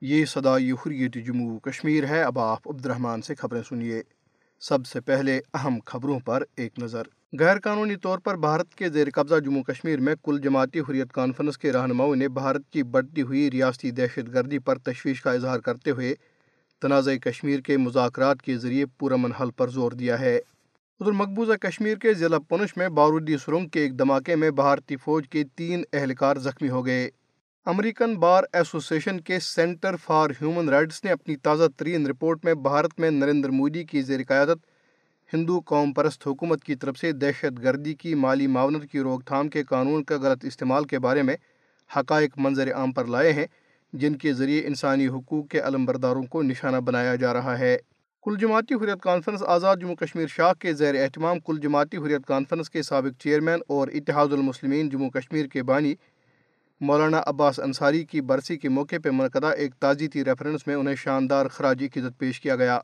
یہ 0.00 0.24
صدائی 0.24 0.72
حریت 0.72 1.14
جموں 1.26 1.58
کشمیر 1.58 2.04
ہے۔ 2.04 2.22
اب 2.22 2.38
آپ 2.38 2.68
عبد 2.68 2.86
الرحمن 2.86 3.22
سے 3.22 3.34
خبریں 3.34 3.62
سنیے۔ 3.68 4.02
سب 4.60 4.86
سے 4.86 5.00
پہلے 5.00 5.40
اہم 5.54 5.78
خبروں 5.86 6.20
پر 6.20 6.42
ایک 6.56 6.78
نظر۔ 6.78 7.02
غیر 7.38 7.58
قانونی 7.58 7.96
طور 7.96 8.18
پر 8.18 8.36
بھارت 8.36 8.74
کے 8.74 8.88
زیر 8.88 9.06
قبضہ 9.14 9.40
جموں 9.40 9.62
کشمیر 9.62 10.00
میں 10.00 10.14
کل 10.24 10.40
جماعتی 10.40 10.80
حریت 10.80 11.12
کانفرنس 11.12 11.58
کے 11.58 11.72
رہنماؤں 11.72 12.16
نے 12.16 12.28
بھارت 12.28 12.70
کی 12.70 12.82
بڑھتی 12.82 13.22
ہوئی 13.22 13.50
ریاستی 13.50 13.90
دہشت 13.90 14.34
گردی 14.34 14.58
پر 14.58 14.78
تشویش 14.78 15.22
کا 15.22 15.32
اظہار 15.32 15.58
کرتے 15.58 15.90
ہوئے 15.90 16.14
تنازع 16.82 17.14
کشمیر 17.14 17.60
کے 17.60 17.76
مذاکرات 17.76 18.42
کے 18.42 18.56
ذریعے 18.56 18.86
پرامن 18.86 19.32
حل 19.32 19.50
پر 19.50 19.68
زور 19.68 19.92
دیا 19.92 20.20
ہے۔ 20.20 20.36
ادھر 21.00 21.12
مقبوضہ 21.12 21.52
کشمیر 21.52 21.96
کے 21.96 22.14
ضلع 22.14 22.38
پنچ 22.38 22.76
میں 22.76 22.88
بارودی 22.88 23.36
سرنگ 23.36 23.68
کے 23.68 23.80
ایک 23.80 23.98
دھماکے 23.98 24.36
میں 24.36 24.50
بھارتی 24.50 24.96
فوج 24.96 25.28
کے 25.28 25.44
تین 25.56 25.82
اہلکار 25.92 26.36
زخمی 26.36 26.68
ہو 26.68 26.86
گئے۔ 26.86 27.10
امریکن 27.66 28.14
بار 28.14 28.44
ایسوسیشن 28.52 29.20
کے 29.20 29.38
سینٹر 29.40 29.96
فار 29.96 30.30
ہیومن 30.30 30.68
رائٹس 30.68 31.02
نے 31.04 31.10
اپنی 31.10 31.34
تازہ 31.36 31.64
ترین 31.76 32.06
رپورٹ 32.06 32.44
میں 32.44 32.54
بھارت 32.54 33.00
میں 33.00 33.10
نریندر 33.10 33.48
مودی 33.48 33.82
کی 33.84 34.02
زیر 34.02 34.20
قیادت، 34.28 34.58
ہندو 35.32 35.58
قوم 35.60 35.92
پرست 35.92 36.26
حکومت 36.26 36.64
کی 36.64 36.74
طرف 36.74 36.98
سے 36.98 37.12
دہشت 37.12 37.62
گردی 37.62 37.94
کی 37.94 38.14
مالی 38.14 38.46
معاونت 38.46 38.90
کی 38.92 39.00
روک 39.00 39.24
تھام 39.26 39.48
کے 39.48 39.62
قانون 39.62 40.04
کا 40.04 40.16
غلط 40.22 40.44
استعمال 40.44 40.84
کے 40.84 40.98
بارے 40.98 41.22
میں 41.22 41.36
حقائق 41.90 42.38
منظر 42.38 42.72
عام 42.74 42.92
پر 42.92 43.04
لائے 43.04 43.32
ہیں، 43.32 43.46
جن 43.92 44.16
کے 44.16 44.32
ذریعے 44.32 44.66
انسانی 44.66 45.08
حقوق 45.08 45.48
کے 45.48 45.60
علم 45.60 45.84
برداروں 45.84 46.22
کو 46.22 46.42
نشانہ 46.42 46.76
بنایا 46.76 47.14
جا 47.14 47.32
رہا 47.32 47.58
ہے۔ 47.58 47.76
کل 48.24 48.36
جماعتی 48.40 48.74
حریت 48.74 49.02
کانفرنس 49.02 49.42
آزاد 49.46 49.76
جموں 49.80 49.96
کشمیر 49.96 50.26
شاہ 50.26 50.52
کے 50.52 50.72
زیر 50.72 51.02
اہتمام 51.02 51.38
کل 51.38 51.58
جماعتی 51.58 51.96
حریت 51.96 52.26
کانفرنس 52.26 52.70
کے 52.70 52.82
سابق 52.82 53.22
چیئرمین 53.22 53.60
اور 53.68 53.88
اتحاد 53.88 54.32
المسلمین 54.32 54.88
جموں 54.88 55.10
کشمیر 55.10 55.46
کے 55.46 55.62
بانی 55.62 55.94
مولانا 56.80 57.22
عباس 57.26 57.60
انصاری 57.60 58.04
کی 58.04 58.20
برسی 58.20 58.56
کے 58.56 58.68
موقع 58.68 58.96
پہ 59.04 59.10
منعقدہ 59.10 59.46
ایک 59.46 59.74
تعزیتی 59.74 60.24
ریفرنس 60.24 60.66
میں 60.66 60.74
انہیں 60.74 60.94
شاندار 60.94 61.48
خراجی 61.48 61.86
عزت 61.86 62.18
پیش 62.18 62.40
کیا 62.40 62.56
گیا۔ 62.56 62.80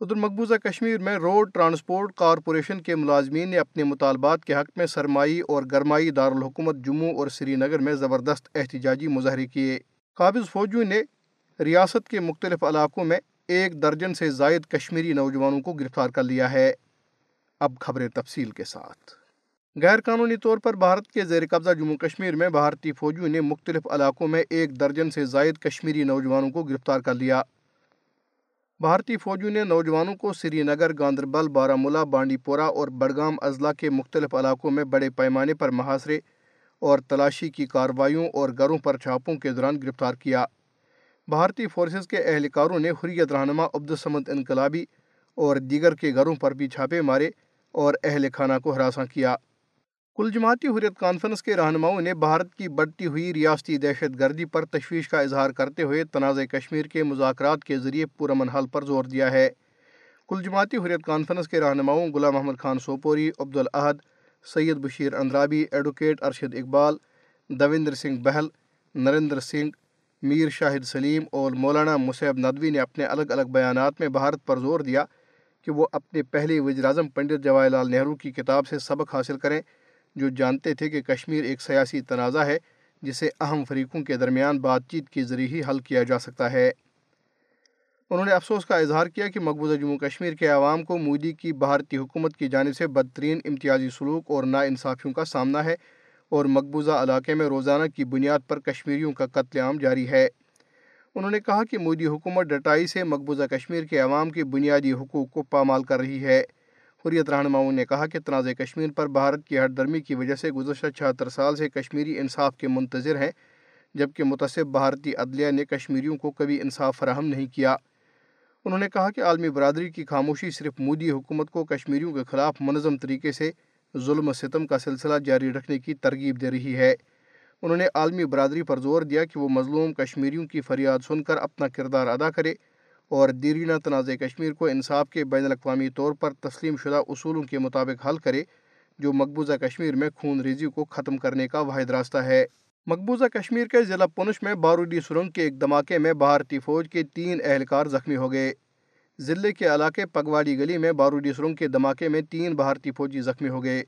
ادھر 0.00 0.16
مقبوضہ 0.16 0.54
کشمیر 0.54 0.98
میں 0.98 1.16
روڈ 1.16 1.50
ٹرانسپورٹ 1.54 2.12
کارپوریشن 2.16 2.80
کے 2.80 2.96
ملازمین 2.96 3.48
نے 3.48 3.58
اپنے 3.58 3.84
مطالبات 3.84 4.44
کے 4.44 4.54
حق 4.54 4.70
میں 4.76 4.86
سرمائی 4.86 5.40
اور 5.40 5.62
گرمائی 5.72 6.10
دارالحکومت 6.10 6.76
جموں 6.76 7.14
اور 7.14 7.28
سری 7.28 7.56
نگر 7.56 7.78
میں 7.78 7.94
زبردست 7.94 8.48
احتجاجی 8.54 9.08
مظاہرے 9.08 9.46
کیے۔ 9.46 9.78
قابض 10.14 10.50
فوجیوں 10.50 10.84
نے 10.84 11.02
ریاست 11.60 12.08
کے 12.08 12.20
مختلف 12.20 12.64
علاقوں 12.64 13.04
میں 13.04 13.18
ایک 13.48 13.82
درجن 13.82 14.14
سے 14.14 14.30
زائد 14.30 14.66
کشمیری 14.66 15.12
نوجوانوں 15.12 15.60
کو 15.60 15.72
گرفتار 15.72 16.10
کر 16.10 16.22
لیا 16.22 16.52
ہے۔ 16.52 16.74
اب 17.60 17.72
خبریں 17.80 18.08
تفصیل 18.08 18.50
کے 18.50 18.64
ساتھ۔ 18.64 19.23
غیر 19.82 20.00
قانونی 20.00 20.36
طور 20.36 20.58
پر 20.58 20.74
بھارت 20.74 21.06
کے 21.06 21.24
زیر 21.24 21.42
قبضہ 21.50 21.70
جموں 21.70 21.96
کشمیر 21.96 22.36
میں 22.36 22.48
بھارتی 22.48 22.92
فوجیوں 22.92 23.28
نے 23.28 23.40
مختلف 23.40 23.86
علاقوں 23.90 24.28
میں 24.28 24.42
ایک 24.50 24.80
درجن 24.80 25.10
سے 25.10 25.24
زائد 25.24 25.58
کشمیری 25.58 26.04
نوجوانوں 26.04 26.50
کو 26.50 26.62
گرفتار 26.62 27.00
کر 27.00 27.14
لیا۔ 27.14 27.42
بھارتی 28.80 29.16
فوجیوں 29.16 29.50
نے 29.50 29.64
نوجوانوں 29.64 30.14
کو 30.14 30.32
سری 30.32 30.62
نگر، 30.62 30.90
گاندربل 30.98 31.48
بارہ 31.48 31.76
ملا 31.76 32.04
بانڈی 32.04 32.36
پورہ 32.36 32.60
اور 32.60 32.88
بڑگام 32.88 33.36
اضلاع 33.42 33.72
کے 33.72 33.90
مختلف 33.90 34.34
علاقوں 34.34 34.70
میں 34.70 34.84
بڑے 34.84 35.10
پیمانے 35.10 35.54
پر 35.54 35.68
محاصرے 35.68 36.18
اور 36.78 36.98
تلاشی 36.98 37.48
کی 37.48 37.66
کارروائیوں 37.66 38.28
اور 38.28 38.50
گھروں 38.58 38.78
پر 38.78 38.96
چھاپوں 38.96 39.36
کے 39.36 39.50
دوران 39.50 39.82
گرفتار 39.82 40.14
کیا۔ 40.14 40.44
بھارتی 41.28 41.66
فورسز 41.66 42.06
کے 42.08 42.16
اہلکاروں 42.16 42.78
نے 42.78 42.90
حریت 42.90 43.32
رہنما 43.32 43.66
عبدالسمد 43.74 44.28
انقلابی 44.28 44.84
اور 45.34 45.56
دیگر 45.56 45.94
کے 45.94 46.14
گھروں 46.14 46.34
پر 46.34 46.54
بھی 46.54 46.68
چھاپے 46.68 47.00
مارے 47.00 47.30
اور 47.72 47.94
اہل 48.04 48.26
خانہ 48.32 48.58
کو 48.62 48.74
ہراساں 48.74 49.06
کیا۔ 49.06 49.36
کل 50.16 50.30
جماعتی 50.30 50.68
حریت 50.68 50.98
کانفرنس 50.98 51.42
کے 51.42 51.56
رہنماؤں 51.56 52.00
نے 52.00 52.14
بھارت 52.14 52.54
کی 52.54 52.68
بڑھتی 52.68 53.06
ہوئی 53.06 53.34
ریاستی 53.34 53.76
دہشت 53.76 54.18
گردی 54.20 54.44
پر 54.44 54.64
تشویش 54.64 55.08
کا 55.08 55.20
اظہار 55.20 55.50
کرتے 55.50 55.82
ہوئے 55.82 56.04
تنازع 56.04 56.44
کشمیر 56.44 56.86
کے 56.86 57.02
مذاکرات 57.02 57.64
کے 57.64 57.78
ذریعے 57.78 58.06
پرامن 58.06 58.48
حل 58.48 58.66
پر 58.66 58.84
زور 58.84 59.04
دیا 59.04 59.30
ہے۔ 59.30 59.48
کل 60.28 60.42
جماعتی 60.42 60.76
حریت 60.76 61.04
کانفرنس 61.04 61.48
کے 61.48 61.60
رہنماؤں 61.60 62.12
غلام 62.12 62.34
محمد 62.34 62.58
خان 62.58 62.78
سوپوری 62.78 63.30
عبدالعہد 63.38 63.96
سید 64.54 64.76
بشیر 64.76 65.14
اندرابی، 65.14 65.64
ایڈوکیٹ 65.72 66.22
ارشد 66.22 66.54
اقبال، 66.54 66.96
دویندر 67.48 67.94
سنگھ 67.94 68.20
بہل، 68.20 68.46
نریندر 68.94 69.40
سنگھ، 69.40 69.70
میر 70.22 70.48
شاہد 70.48 70.84
سلیم 70.84 71.22
اور 71.32 71.52
مولانا 71.52 71.96
مصعب 71.96 72.38
ندوی 72.38 72.70
نے 72.70 72.80
اپنے 72.80 73.04
الگ 73.04 73.30
الگ 73.30 73.42
بیانات 73.42 74.00
میں 74.00 74.08
بھارت 74.08 74.46
پر 74.46 74.58
زور 74.58 74.80
دیا 74.80 75.04
کہ 75.62 75.70
وہ 75.70 75.86
اپنے 75.92 76.22
پہلے 76.22 76.60
وزیر 76.60 76.84
اعظم 76.84 77.08
پنڈت 77.08 77.44
جواہر 77.44 77.70
لال 77.70 77.90
نہرو 77.90 78.14
کی 78.14 78.32
کتاب 78.32 78.66
سے 78.66 78.78
سبق 78.78 79.14
حاصل 79.14 79.38
کریں۔ 79.38 79.60
جو 80.14 80.28
جانتے 80.28 80.74
تھے 80.74 80.90
کہ 80.90 81.02
کشمیر 81.02 81.44
ایک 81.44 81.60
سیاسی 81.60 82.00
تنازع 82.00 82.44
ہے، 82.44 82.58
جسے 83.02 83.28
اہم 83.40 83.64
فریقوں 83.64 84.02
کے 84.02 84.16
درمیان 84.16 84.58
بات 84.58 84.82
چیت 84.90 85.10
کے 85.10 85.24
ذریعے 85.24 85.48
ہی 85.48 85.60
حل 85.68 85.78
کیا 85.78 86.02
جا 86.02 86.18
سکتا 86.18 86.52
ہے۔ 86.52 86.70
انہوں 88.10 88.24
نے 88.24 88.32
افسوس 88.32 88.66
کا 88.66 88.76
اظہار 88.76 89.06
کیا 89.06 89.28
کہ 89.28 89.40
مقبوضہ 89.40 89.78
جموں 89.78 89.98
کشمیر 89.98 90.32
کے 90.32 90.48
عوام 90.48 90.82
کو 90.82 90.98
مودی 90.98 91.32
کی 91.32 91.52
بھارتی 91.52 91.96
حکومت 91.96 92.36
کی 92.36 92.48
جانب 92.48 92.76
سے 92.76 92.86
بدترین 92.86 93.40
امتیازی 93.44 93.88
سلوک 93.90 94.24
اور 94.28 94.44
ناانصافیوں 94.44 95.14
کا 95.14 95.24
سامنا 95.24 95.64
ہے 95.64 95.74
اور 96.28 96.44
مقبوضہ 96.44 96.90
علاقے 96.90 97.34
میں 97.34 97.46
روزانہ 97.46 97.86
کی 97.86 98.04
بنیاد 98.04 98.38
پر 98.48 98.60
کشمیریوں 98.60 99.12
کا 99.12 99.26
قتل 99.26 99.58
عام 99.58 99.78
جاری 99.78 100.08
ہے۔ 100.08 100.28
انہوں 101.14 101.30
نے 101.30 101.40
کہا 101.40 101.64
کہ 101.64 101.78
مودی 101.78 102.06
حکومت 102.06 102.46
ڈٹائی 102.46 102.86
سے 102.86 103.04
مقبوضہ 103.04 103.42
کشمیر 103.50 103.84
کے 103.84 103.98
عوام 103.98 104.30
کے 104.30 104.44
بنیادی 104.44 104.92
حقوق 104.92 105.30
کو 105.30 105.42
پامال 105.42 105.82
کر 105.82 105.98
رہی 105.98 106.24
ہے۔ 106.24 106.42
حریت 107.08 107.30
رہنماؤں 107.30 107.72
نے 107.72 107.84
کہا 107.84 108.06
کہ 108.06 108.18
تنازع 108.18 108.52
کشمیر 108.52 108.90
پر 108.92 109.06
بھارت 109.08 109.46
کی 109.46 109.58
ہٹ 109.58 109.76
درمی 109.76 110.00
کی 110.00 110.14
وجہ 110.14 110.34
سے 110.34 110.50
گزشتہ 110.50 110.86
چھہتر 110.90 111.28
سال 111.28 111.56
سے 111.56 111.68
کشمیری 111.68 112.18
انصاف 112.18 112.56
کے 112.56 112.68
منتظر 112.68 113.16
ہیں، 113.16 113.30
جبکہ 113.94 114.24
متصب 114.24 114.66
بھارتی 114.66 115.14
عدلیہ 115.14 115.50
نے 115.50 115.64
کشمیریوں 115.64 116.16
کو 116.16 116.30
کبھی 116.30 116.60
انصاف 116.60 116.96
فراہم 116.96 117.26
نہیں 117.26 117.46
کیا۔ 117.46 117.76
انہوں 118.64 118.78
نے 118.78 118.88
کہا 118.88 119.10
کہ 119.10 119.20
عالمی 119.20 119.50
برادری 119.50 119.90
کی 119.90 120.04
خاموشی 120.04 120.50
صرف 120.50 120.72
مودی 120.78 121.10
حکومت 121.10 121.50
کو 121.50 121.64
کشمیریوں 121.64 122.12
کے 122.12 122.24
خلاف 122.24 122.54
منظم 122.60 122.96
طریقے 122.96 123.32
سے 123.32 123.50
ظلم 123.98 124.28
و 124.28 124.32
ستم 124.32 124.66
کا 124.66 124.78
سلسلہ 124.78 125.18
جاری 125.24 125.52
رکھنے 125.52 125.78
کی 125.78 125.94
ترغیب 125.94 126.40
دے 126.40 126.50
رہی 126.50 126.76
ہے۔ 126.76 126.94
انہوں 127.62 127.76
نے 127.76 127.86
عالمی 127.94 128.24
برادری 128.24 128.62
پر 128.62 128.78
زور 128.78 129.02
دیا 129.02 129.24
کہ 129.24 129.40
وہ 129.40 129.48
مظلوم 129.48 129.94
کشمیریوں 129.94 130.46
کی 130.46 130.60
فریاد 130.60 130.98
سن 131.08 131.22
کر 131.22 131.36
اپنا 131.36 131.68
کردار 131.68 132.06
ادا 132.06 132.30
کرے۔ 132.30 132.54
اور 133.08 133.28
دیرینہ 133.28 133.72
تنازع 133.84 134.12
کشمیر 134.12 134.52
کو 134.52 134.66
انصاف 134.66 135.10
کے 135.10 135.24
بین 135.24 135.44
الاقوامی 135.44 135.88
طور 135.88 136.12
پر 136.12 136.32
تسلیم 136.40 136.76
شدہ 136.76 137.02
اصولوں 137.08 137.42
کے 137.42 137.58
مطابق 137.58 138.06
حل 138.06 138.18
کرے، 138.18 138.44
جو 138.98 139.12
مقبوضہ 139.12 139.52
کشمیر 139.52 139.96
میں 139.96 140.10
خون 140.16 140.40
ریزی 140.40 140.66
کو 140.66 140.84
ختم 140.84 141.16
کرنے 141.16 141.48
کا 141.48 141.60
واحد 141.60 141.90
راستہ 141.90 142.18
ہے۔ 142.18 142.46
مقبوضہ 142.86 143.24
کشمیر 143.24 143.66
کے 143.66 143.82
ضلع 143.82 144.06
پنچ 144.06 144.38
میں 144.42 144.54
بارودی 144.54 145.00
سرنگ 145.00 145.30
کے 145.30 145.42
ایک 145.42 145.60
دھماکے 145.60 145.98
میں 145.98 146.12
بھارتی 146.12 146.58
فوج 146.58 146.88
کے 146.88 147.02
تین 147.02 147.40
اہلکار 147.44 147.86
زخمی 147.86 148.16
ہو 148.16 148.32
گئے۔ 148.32 148.52
ضلع 149.18 149.50
کے 149.50 149.74
علاقے 149.74 150.06
پگواڑی 150.06 150.58
گلی 150.58 150.78
میں 150.78 150.92
بارودی 150.92 151.32
سرنگ 151.32 151.54
کے 151.54 151.68
دھماکے 151.68 152.08
میں 152.08 152.20
تین 152.20 152.54
بھارتی 152.54 152.90
فوجی 152.90 153.20
زخمی 153.20 153.48
ہو 153.48 153.64
گئے۔ 153.64 153.84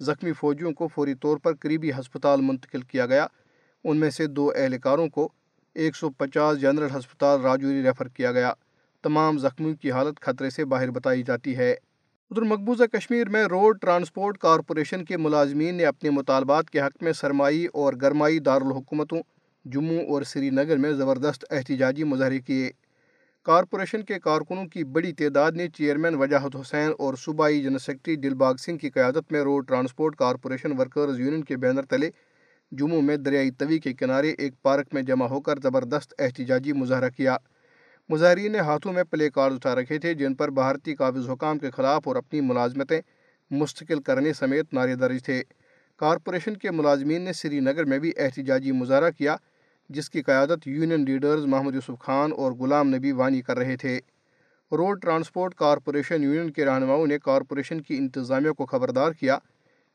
زخمی 0.00 0.32
فوجیوں 0.32 0.72
کو 0.72 0.88
فوری 0.88 1.14
طور 1.14 1.36
پر 1.36 1.54
قریبی 1.54 1.90
ہسپتال 1.90 2.40
منتقل 2.40 2.80
کیا 2.80 3.06
گیا۔ 3.06 3.26
ان 3.84 3.96
میں 3.96 4.10
سے 4.10 4.26
دو 4.26 4.52
اہلکاروں 4.56 5.08
کو 5.08 5.32
ایک 5.80 5.96
سو 5.96 6.10
پچاس 6.10 6.60
جنرل 6.60 6.90
ہسپتال 6.98 7.40
راجوری 7.40 7.82
ریفر 7.82 8.08
کیا 8.08 8.32
گیا۔ 8.32 8.52
تمام 9.02 9.38
زخمیوں 9.38 9.74
کی 9.74 9.90
حالت 9.90 10.20
خطرے 10.20 10.50
سے 10.50 10.64
باہر 10.64 10.90
بتائی 10.90 11.22
جاتی 11.22 11.56
ہے۔ 11.56 11.70
ادھر 12.30 12.42
مقبوضہ 12.42 12.84
کشمیر 12.84 13.28
میں 13.28 13.44
روڈ 13.44 13.80
ٹرانسپورٹ 13.80 14.38
کارپوریشن 14.38 15.04
کے 15.04 15.16
ملازمین 15.16 15.74
نے 15.74 15.84
اپنے 15.84 16.10
مطالبات 16.10 16.70
کے 16.70 16.80
حق 16.80 17.02
میں 17.02 17.12
سرمائی 17.12 17.66
اور 17.72 17.92
گرمائی 18.02 18.38
دارالحکومتوں، 18.38 19.22
جموں 19.64 20.06
اور 20.06 20.22
سری 20.22 20.50
نگر 20.50 20.76
میں 20.76 20.92
زبردست 20.92 21.44
احتجاجی 21.50 22.04
مظاہرے 22.04 22.38
کیے۔ 22.38 22.70
کارپوریشن 23.42 24.02
کے 24.02 24.18
کارکنوں 24.18 24.66
کی 24.66 24.84
بڑی 24.84 25.12
تعداد 25.12 25.52
نے 25.52 25.68
چیئرمین 25.68 26.14
وجاہت 26.14 26.56
حسین 26.56 26.92
اور 26.98 27.14
صوبائی 27.14 27.62
جنرل 27.62 27.78
سیکرٹری 27.78 28.16
دل 28.16 28.34
باغ 28.34 28.54
سنگھ 28.56 28.78
کی 28.78 28.90
قیادت 28.90 29.32
میں 29.32 29.40
road 29.40 29.68
transport 29.68 30.16
corporation 30.16 30.80
workers 30.80 31.20
union 31.20 31.44
کے 31.44 31.56
بینر 31.56 31.82
تلے 31.82 32.10
جموں 32.72 33.02
میں 33.02 33.16
دریائی 33.16 33.50
توی 33.50 33.78
کے 33.78 33.92
کنارے 33.92 34.30
ایک 34.38 34.62
پارک 34.62 34.86
میں 34.92 35.02
جمع 35.02 35.26
ہو 35.26 35.40
کر 35.40 35.58
زبردست 35.62 36.14
احتجاجی 36.18 36.72
مظاہرہ 36.72 37.08
کیا۔ 37.08 37.36
مظاہرین 38.08 38.52
نے 38.52 38.58
ہاتھوں 38.58 38.92
میں 38.92 39.02
پلے 39.04 39.30
کارڈ 39.30 39.52
اٹھا 39.52 39.74
رکھے 39.74 39.98
تھے، 39.98 40.14
جن 40.14 40.34
پر 40.34 40.50
بھارتی 40.50 40.94
قابض 40.94 41.30
حکام 41.30 41.58
کے 41.58 41.70
خلاف 41.70 42.08
اور 42.08 42.16
اپنی 42.16 42.40
ملازمتیں 42.40 43.00
مستقل 43.50 44.00
کرنے 44.00 44.32
سمیت 44.32 44.74
نعرے 44.74 44.94
درج 44.94 45.22
تھے۔ 45.24 45.42
کارپوریشن 45.96 46.56
کے 46.56 46.70
ملازمین 46.70 47.22
نے 47.22 47.32
سری 47.32 47.60
نگر 47.60 47.84
میں 47.84 47.98
بھی 47.98 48.12
احتجاجی 48.16 48.72
مظاہرہ 48.72 49.10
کیا، 49.10 49.36
جس 49.88 50.10
کی 50.10 50.22
قیادت 50.22 50.66
یونین 50.66 51.04
لیڈرز 51.04 51.44
محمد 51.46 51.74
یوسف 51.74 51.98
خان 52.00 52.32
اور 52.32 52.52
غلام 52.52 52.94
نبی 52.94 53.12
وانی 53.12 53.42
کر 53.42 53.58
رہے 53.58 53.76
تھے۔ 53.76 54.00
روڈ 54.72 55.02
ٹرانسپورٹ 55.02 55.54
کارپوریشن 55.54 56.22
یونین 56.22 56.50
کے 56.50 56.64
رہنماؤں 56.64 57.06
نے 57.06 57.18
کارپوریشن 57.18 57.80
کی 57.80 57.96
انتظامیہ 57.96 58.50
کو 58.50 58.66
خبردار 58.66 59.12
کیا 59.12 59.38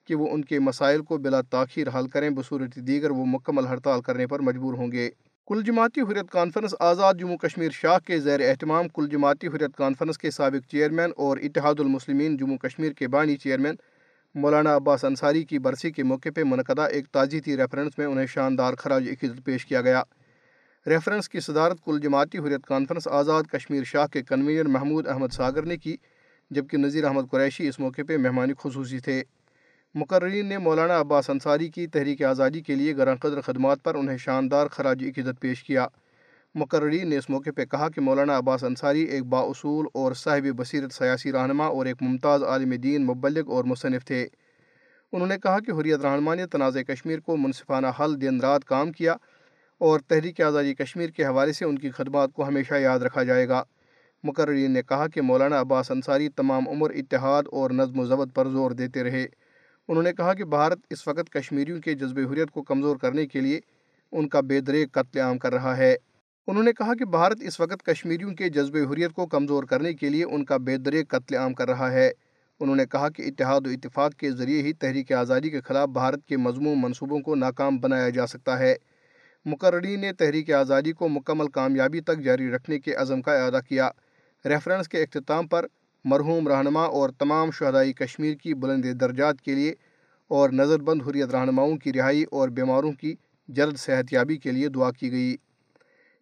کہ 0.05 0.15
وہ 0.15 0.27
ان 0.31 0.45
کے 0.45 0.59
مسائل 0.59 1.01
کو 1.01 1.17
بلا 1.17 1.41
تاخیر 1.41 1.87
حل 1.99 2.07
کریں 2.07 2.29
بصورت 2.29 2.75
دیگر 2.75 3.09
وہ 3.09 3.25
مکمل 3.25 3.65
ہڑتال 3.65 4.01
کرنے 4.01 4.27
پر 4.27 4.39
مجبور 4.39 4.73
ہوں 4.73 4.91
گے۔ 4.91 5.09
کل 5.47 5.63
جماعتی 5.63 6.01
حریت 6.01 6.31
کانفرنس 6.31 6.75
آزاد 6.79 7.13
جموں 7.19 7.37
کشمیر 7.37 7.69
شاہ 7.71 7.97
کے 7.99 8.19
زیر 8.19 8.49
اہتمام، 8.49 8.87
کل 8.87 9.07
جماعتی 9.07 9.47
حریت 9.47 9.77
کانفرنس 9.77 10.17
کے 10.17 10.31
سابق 10.31 10.71
چیئرمین 10.71 11.09
اور 11.17 11.37
اتحاد 11.37 11.79
المسلمین 11.79 12.37
جموں 12.37 12.57
کشمیر 12.57 12.91
کے 12.91 13.07
بانی 13.07 13.35
چیئرمین 13.37 13.75
مولانا 14.35 14.75
عباس 14.75 15.05
انصاری 15.05 15.43
کی 15.43 15.59
برسی 15.59 15.91
کے 15.91 16.03
موقع 16.03 16.29
پہ 16.35 16.43
منعقدہ 16.43 16.81
ایک 16.81 17.07
تازیتی 17.07 17.57
ریفرنس 17.57 17.97
میں 17.97 18.05
انہیں 18.05 18.25
شاندار 18.25 18.73
خراج 18.73 19.09
عقیدت 19.09 19.45
پیش 19.45 19.65
کیا 19.65 19.81
گیا۔ 19.81 20.01
ریفرنس 20.87 21.29
کی 21.29 21.39
صدارت 21.39 21.77
کل 21.85 21.99
جماعتی 21.99 22.37
حریت 22.37 22.65
کانفرنس 22.65 23.07
آزاد 23.07 23.43
کشمیر 23.43 23.83
شاہ 23.83 24.07
کے 24.07 24.21
کنوینر 24.21 24.67
محمود 24.67 25.07
احمد 25.07 25.27
ساگر 25.27 25.63
نے 25.63 25.77
کی، 25.77 25.97
جبکہ 26.49 26.77
نذیر 26.77 27.05
احمد 27.05 27.21
قریشی 27.31 27.67
اس 27.67 27.79
موقع 27.79 28.01
پہ 28.07 28.17
مہمانی 28.17 28.53
خصوصی 28.59 28.99
تھے۔ 28.99 29.23
مقررین 29.95 30.45
نے 30.45 30.57
مولانا 30.57 30.99
عباس 30.99 31.29
انصاری 31.29 31.69
کی 31.69 31.87
تحریک 31.87 32.23
آزادی 32.23 32.61
کے 32.61 32.75
لیے 32.75 32.97
گراں 32.97 33.15
قدر 33.15 33.41
خدمات 33.41 33.83
پر 33.83 33.95
انہیں 33.95 34.17
شاندار 34.17 34.67
خراج 34.67 35.03
عقیدت 35.03 35.39
پیش 35.39 35.63
کیا۔ 35.63 35.87
مقررین 36.55 37.09
نے 37.09 37.17
اس 37.17 37.29
موقع 37.29 37.49
پہ 37.55 37.65
کہا 37.65 37.89
کہ 37.89 38.01
مولانا 38.01 38.37
عباس 38.37 38.63
انصاری 38.63 39.01
ایک 39.01 39.25
باصول 39.25 39.85
اور 39.93 40.13
صاحب 40.13 40.43
بصیرت 40.43 40.93
سیاسی 40.93 41.31
رہنما 41.31 41.65
اور 41.65 41.85
ایک 41.85 41.95
ممتاز 42.01 42.43
عالم 42.43 42.69
دین، 42.69 43.05
مبلغ 43.05 43.51
اور 43.51 43.63
مصنف 43.63 44.05
تھے۔ 44.05 44.27
انہوں 45.11 45.27
نے 45.27 45.37
کہا 45.43 45.59
کہ 45.59 45.71
حریت 45.71 45.99
رہنما 45.99 46.35
نے 46.35 46.47
تنازع 46.47 46.81
کشمیر 46.81 47.19
کو 47.19 47.37
منصفانہ 47.37 47.87
حل 47.99 48.21
دن 48.21 48.41
رات 48.41 48.65
کام 48.65 48.91
کیا 48.91 49.13
اور 49.77 49.99
تحریک 49.99 50.41
آزادی 50.41 50.73
کشمیر 50.73 51.09
کے 51.09 51.25
حوالے 51.25 51.53
سے 51.53 51.65
ان 51.65 51.77
کی 51.77 51.91
خدمات 51.91 52.33
کو 52.33 52.47
ہمیشہ 52.47 52.73
یاد 52.73 52.99
رکھا 52.99 53.23
جائے 53.23 53.49
گا۔ 53.49 53.63
مقررین 54.23 54.71
نے 54.71 54.81
کہا 54.81 55.07
کہ 55.07 55.21
مولانا 55.21 55.61
عباس 55.61 55.91
انصاری 55.91 56.29
تمام 56.29 56.69
عمر، 56.69 56.89
اتحاد 56.89 57.43
اور 57.51 57.71
نظم 57.71 57.99
و 57.99 58.05
ضبط 58.05 58.35
پر 58.35 58.47
زور 58.47 58.71
دیتے 58.71 59.03
رہے۔ 59.03 59.44
انہوں 59.87 60.03
نے 60.03 60.13
کہا 60.13 60.33
کہ 60.33 60.45
بھارت 60.45 60.79
اس 60.89 61.07
وقت 61.07 61.29
کشمیریوں 61.29 61.81
کے 61.81 61.93
جذب 61.93 62.19
حریت 62.31 62.51
کو 62.51 62.63
کمزور 62.63 62.97
کرنے 62.97 63.27
کے 63.27 63.41
لیے 63.41 63.59
ان 64.11 64.29
کا 64.29 64.41
بے 64.41 64.59
دریک 64.59 64.91
قتل 64.91 65.19
عام 65.19 65.37
کر 65.37 65.53
رہا 65.53 65.77
ہے۔ 65.77 65.95
انہوں 66.47 66.63
نے 66.63 66.73
کہا 66.73 66.93
کہ 66.93 67.05
بھارت 67.05 67.37
اس 67.41 67.59
وقت 67.59 67.85
کشمیریوں 67.85 68.33
کے 68.33 68.49
جذب 68.49 68.77
حریت 68.91 69.13
کو 69.13 69.25
کمزور 69.25 69.63
کرنے 69.63 69.93
کے 69.93 70.09
لیے 70.09 70.23
ان 70.23 70.45
کا 70.45 70.57
بے 70.57 70.77
دریک 70.77 71.09
قتل 71.09 71.35
عام 71.35 71.53
کر 71.53 71.69
رہا 71.69 71.91
ہے۔ 71.91 72.11
انہوں 72.59 72.75
نے 72.75 72.85
کہا 72.85 73.09
کہ 73.09 73.21
اتحاد 73.21 73.61
و 73.65 73.69
اتفاق 73.69 74.13
کے 74.13 74.31
ذریعے 74.31 74.61
ہی 74.61 74.73
تحریک 74.73 75.11
آزادی 75.11 75.49
کے 75.49 75.61
خلاف 75.61 75.89
بھارت 75.89 76.25
کے 76.25 76.37
مضمون 76.37 76.81
منصوبوں 76.81 77.19
کو 77.19 77.35
ناکام 77.35 77.77
بنایا 77.77 78.09
جا 78.09 78.27
سکتا 78.27 78.59
ہے۔ 78.59 78.75
مقررین 79.45 79.99
نے 79.99 80.13
تحریک 80.13 80.51
آزادی 80.51 80.91
کو 80.91 81.09
مکمل 81.09 81.47
کامیابی 81.47 82.01
تک 82.01 82.19
جاری 82.19 82.51
رکھنے 82.51 82.79
کے 82.79 82.95
عزم 82.95 83.21
کا 83.21 83.33
اعادہ 83.33 83.59
کیا۔ 83.69 83.89
ریفرنس 84.45 84.89
کے 84.89 85.03
اختتام 85.03 85.47
پر 85.47 85.65
مرحوم 86.05 86.47
رہنما 86.47 86.83
اور 86.83 87.09
تمام 87.09 87.51
شہدائی 87.51 87.93
کشمیر 87.93 88.35
کی 88.35 88.53
بلند 88.53 88.85
درجات 88.99 89.41
کے 89.41 89.55
لیے 89.55 89.73
اور 90.27 90.49
نظر 90.49 90.79
بند 90.79 91.01
حریت 91.01 91.29
رہنماؤں 91.29 91.77
کی 91.77 91.93
رہائی 91.93 92.23
اور 92.31 92.49
بیماروں 92.49 92.91
کی 92.91 93.15
جلد 93.47 93.77
صحت 93.77 94.13
یابی 94.13 94.37
کے 94.37 94.51
لیے 94.51 94.69
دعا 94.69 94.91
کی 94.91 95.11
گئی۔ 95.11 95.35